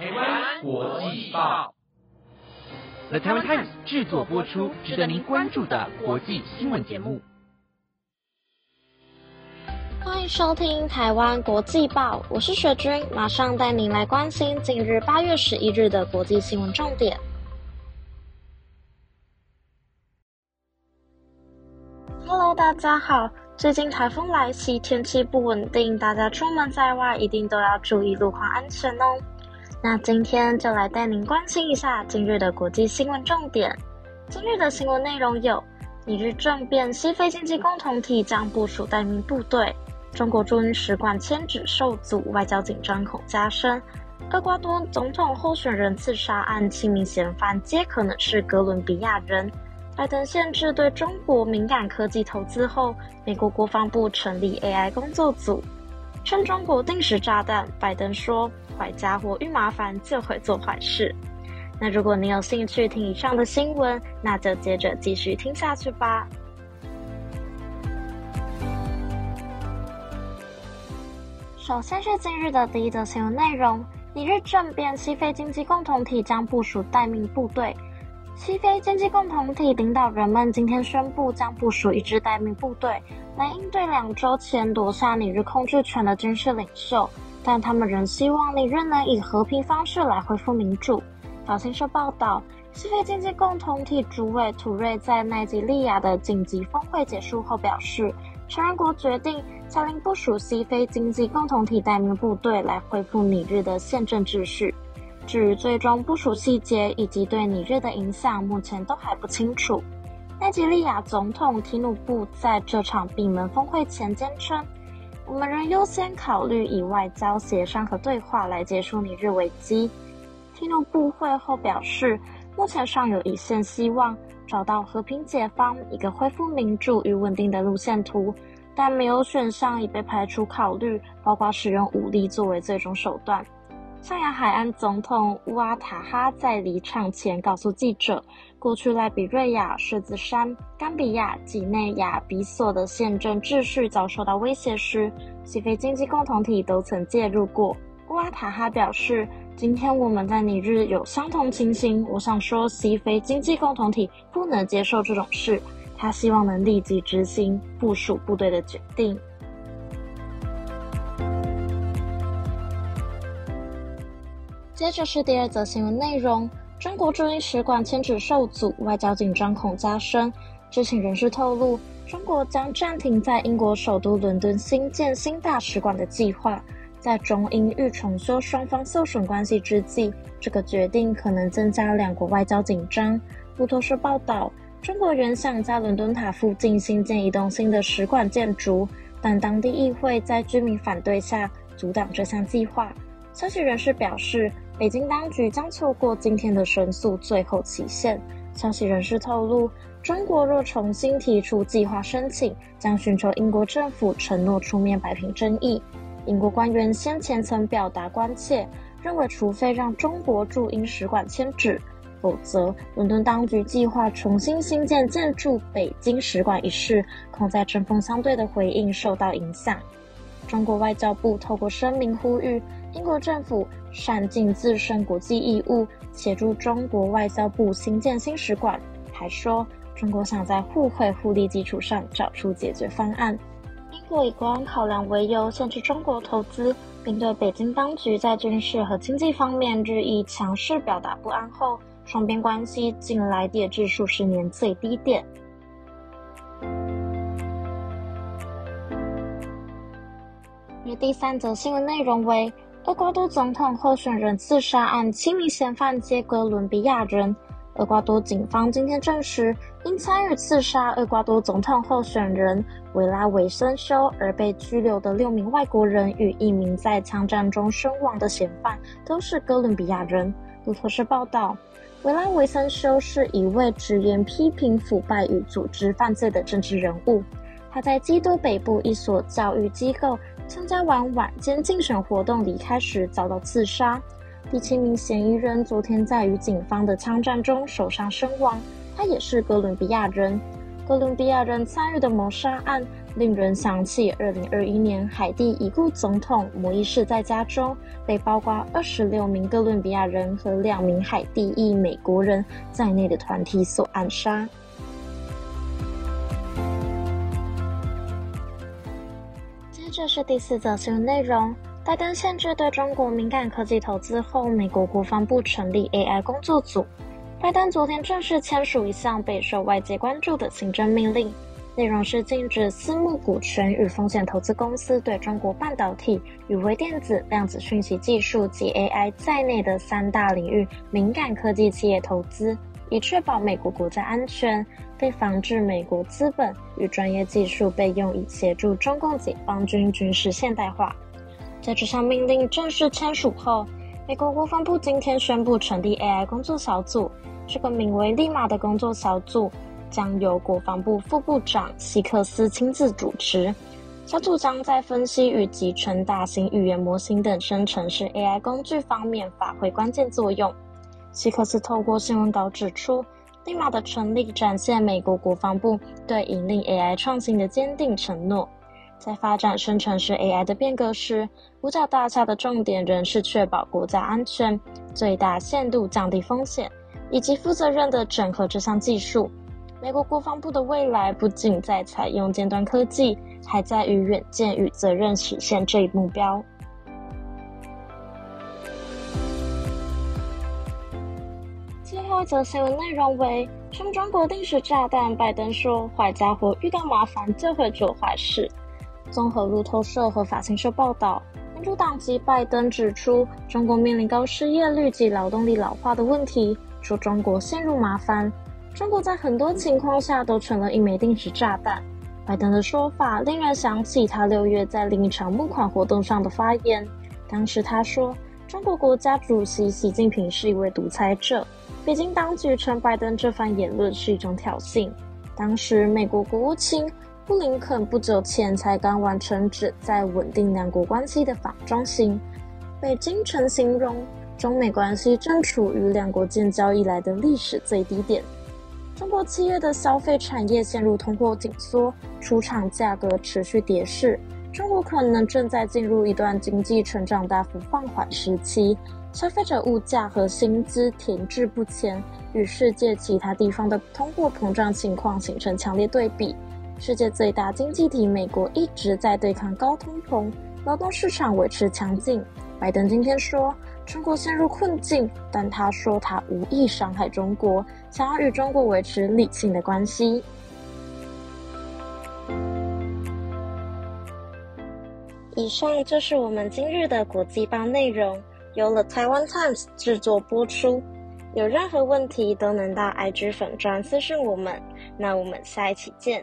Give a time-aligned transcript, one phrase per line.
[0.00, 1.74] 台湾国际报
[3.10, 7.20] ，The Taiwan Times 制作播出，值得您关注的国际新闻节目。
[10.02, 17.20] 欢迎收听台湾国际报，我是雪君，马上带您来关心近日八月十一日的国际新闻重点。
[22.26, 23.28] Hello，大家好。
[23.58, 29.20] 最近台风来袭，天气不稳定，大家出门在外一定都要注意路况安全哦。
[29.82, 33.74] 那今天就来带您关心一下今日的国际新闻重点。
[34.28, 35.62] 今日的新闻内容有：
[36.04, 39.74] 尼日政变，西非经济共同体将部署待命部队；
[40.12, 43.80] 中国驻英使馆迁址受阻，外交紧张恐加深；
[44.30, 49.50] 厄瓜多总统候选人刺杀案，七名嫌犯皆可能是哥伦比亚人。
[49.96, 52.94] 拜登限制对中国敏感科技投资后，
[53.24, 55.62] 美国国防部成立 AI 工作组，
[56.22, 57.66] 趁中国定时炸弹。
[57.80, 58.50] 拜登说
[58.80, 61.14] ：“坏家伙遇麻烦就会做坏事。”
[61.78, 66.26] 那如果你有兴趣听以上的新闻，那就接着继续听下去吧。
[71.58, 77.76] 首先是今日的第一则新闻内容：尼日政变，西非经济共同体将部署待命部队。
[78.34, 82.90] 西非经济共同体领导人们今天宣布，将部署一支待命部队
[83.36, 87.08] 来应对两周前夺下尼日控制权的军事领袖，
[87.42, 91.02] 但他们仍希望尼日能以和平方式来恢复民主。
[91.46, 98.14] 法新社报道，西非经济共同体主委图瑞在奈及利亚的紧急峰会结束后表示，
[98.46, 104.74] 成员国决定下令部署西非经济共同体待命部队来恢复尼日的宪政秩序。
[105.26, 109.82] 至于最终部署细节以及对尼日的影响，目前都还不清楚。
[110.40, 114.64] 奈及利亚总统提努布在这场闭门峰会前坚称
[115.30, 119.88] ：“我们仍优先考虑以外交协商和对话来结束尼日危机。”
[120.52, 122.18] 提努布会后表示，
[122.56, 128.34] 目前尚有一线希望找到和平解放、一个恢复民主与稳定的路线图，
[128.74, 133.46] 但没有选项已被排除考虑，包括使用武力作为最终手段。
[134.02, 138.22] 象牙海岸总统乌阿塔哈在离场前告诉记者
[138.60, 145.10] ：“过去赖比瑞亚、狮子山、冈比亚、几内亚、比索的宪政秩序遭受到威胁时，
[145.44, 147.74] 西非经济共同体都曾介入过。”
[148.10, 149.26] 乌阿塔哈表示
[149.56, 152.06] ：“今天我们在尼日有相同情形。
[152.10, 155.58] 我想说，西非经济共同体不能接受这种事。
[155.96, 159.18] 他希望能立即执行部署部队的决定。”
[164.74, 170.32] 接着是第二则新闻内容：中国驻英使馆迁址受阻，外交紧张恐加深。
[170.70, 176.64] 知情人士透露，中国将暂停在英国首都伦敦新建新大使馆的计划。
[176.98, 180.10] 在中英欲重修双方受损关系之际，
[180.40, 183.20] 这个决定可能增加两国外交紧张。
[183.58, 188.88] 路透社报道，中国原想在伦敦塔附近新建一栋新的使馆建筑，
[189.20, 192.90] 但当地议会在居民反对下阻挡这项计划。
[193.34, 194.50] 消息人士表示。
[194.80, 198.18] 北京当局将错过今天的申诉最后期限。
[198.54, 199.70] 消息人士透露，
[200.02, 205.82] 中国若重新提出计划申请，将寻求英国政府承诺出面摆平争议。
[206.24, 208.66] 英国官员先前曾表达关切，
[209.02, 211.78] 认为除非让中国驻英使馆迁址，
[212.22, 219.76] 否则伦敦当局计划重新新建建筑北京使馆一事，恐在针锋相对的回应受到影响。
[220.46, 222.62] 中国外交部透过声明呼吁。
[222.92, 228.80] 英国政府善尽自身国际义务，协助中国外交部新建新使馆。
[229.12, 229.64] 还说，
[229.94, 233.38] 中国想在互惠互利基础上找出解决方案。
[233.92, 236.74] 英国以国安考量为由，限制中国投资，
[237.04, 245.24] 并对北京当局在军事和经济方面日益强势表达不安后，双边关系近来跌至数十年最低点。
[250.96, 252.52] 第三则新闻内容为。
[252.86, 257.34] 厄瓜多总统候选人刺杀案七名嫌犯皆哥伦比亚人。
[257.74, 259.54] 厄瓜多警方今天证实，
[259.84, 262.64] 因参与刺杀厄瓜多总统候选人
[262.94, 270.32] 维拉维森修而被拘留的六名外国人与一名在枪战中身亡的嫌犯都是哥伦比亚人。
[270.64, 271.56] 路透社报道，
[272.02, 277.22] 维拉维森修是一位直言批评腐败与组织犯罪的政治人物。
[277.72, 280.18] 他在基督北部一所教育机构。
[280.50, 284.02] 参加完晚间竞选活动离开时遭到刺杀。
[284.50, 288.60] 第七名嫌疑人昨天在与警方的枪战中受伤身亡，
[288.96, 290.40] 他也是哥伦比亚人。
[290.88, 304.48] 哥伦比亚人参与的谋杀案令人想起二零二一年海地已故总统摩伊士在家中被包括二十六名哥伦比亚人和两名海地裔美国人在内的团体所暗杀。
[310.00, 311.54] 这是第四则新闻内容：
[311.84, 316.86] 拜登限制对中国敏感科技投资后，美国国防部成立 AI 工作组。
[317.38, 321.30] 拜登昨天正式签署一项备受外界关注的行政命令，
[321.76, 326.18] 内容是禁止私募股权与风险投资公司对中国半导体
[326.48, 332.56] 与微电子、量子讯息技术及 AI 在内的三大领域敏感科技企业投资，
[332.90, 334.64] 以确保美国国家安全，
[334.98, 340.94] 并防止美国资本与专业技术被用以协助中共解放军军事现代化。
[341.62, 343.66] 在这项命令正式签署后，
[344.08, 347.10] 美国国防部今天宣布成立 AI 工作小组。
[347.46, 349.50] 这个名为“利马”的工作小组
[349.90, 353.52] 将由国防部副部长希克斯亲自主持。
[354.06, 360.52] 小组将在分析与集成大型语言模型等生成式 AI 工具方面发挥关键作用。
[361.20, 363.04] 希克斯透过新闻稿指出，
[363.44, 368.48] 利马的成立展现美国国防部对引领 AI 创新的坚定承诺。
[368.96, 371.28] 在发展生成式 AI 的变革时，
[371.60, 374.58] 五角大厦的重点仍是确保国家安全，
[374.94, 376.72] 最大限度降低风险。
[377.10, 379.30] 以及负责任的整合这项技术。
[379.82, 386.42] 美国国防部的未来不仅在采用尖端科技，还在于远见与责任实现这一目标。
[392.20, 398.50] 最后一则新闻内容为：称中国定时炸弹，拜登说坏家伙遇到麻烦就会做坏事。
[399.10, 401.22] 综合路透社和法新社报道，
[401.54, 406.56] 民主党籍拜登指出，中国面临高失业率及劳动力老化的问题。
[406.82, 408.30] 说中国陷入麻烦，
[408.74, 411.82] 中国在很多情况下都成了一枚定时炸弹。
[412.26, 416.86] 拜登的说法令人想起他六月在另一场募款活动上的发言。
[417.28, 418.14] 当时他说，
[418.50, 421.46] 中国国家主席习近平是一位独裁者。
[421.84, 424.90] 北京当局称拜登这番言论是一种挑衅。
[425.36, 426.84] 当时美国国务卿
[427.24, 432.18] 布林肯不久前才刚完成旨在稳定两国关系的访中行，
[432.80, 434.04] 北京曾形容。
[434.36, 438.20] 中美关系正处于两国建交以来的历史最低点，
[438.96, 444.18] 中国企业的消费产业陷入通货紧缩，出厂价格持续跌势。
[444.52, 448.76] 中国可能正在进入一段经济成长大幅放缓时期，
[449.12, 452.02] 消费者物价和薪资停滞不前，
[452.32, 456.34] 与世界其他地方的通货膨胀情况形成强烈对比。
[456.78, 460.30] 世界最大经济体美国一直在对抗高通膨，
[460.64, 462.22] 劳动市场维持强劲。
[462.58, 463.54] 拜登今天说。
[463.86, 470.22] 中国陷入困境，但他说他无意伤害中国，想要与中国维持理性的关系。
[475.40, 478.20] 以上就是我们今日的国际报内容，
[478.54, 480.82] 由了台湾 Times 制作播出。
[481.34, 484.60] 有任何问题都能到 IG 粉专私信我们，
[484.98, 486.22] 那我们下一期见。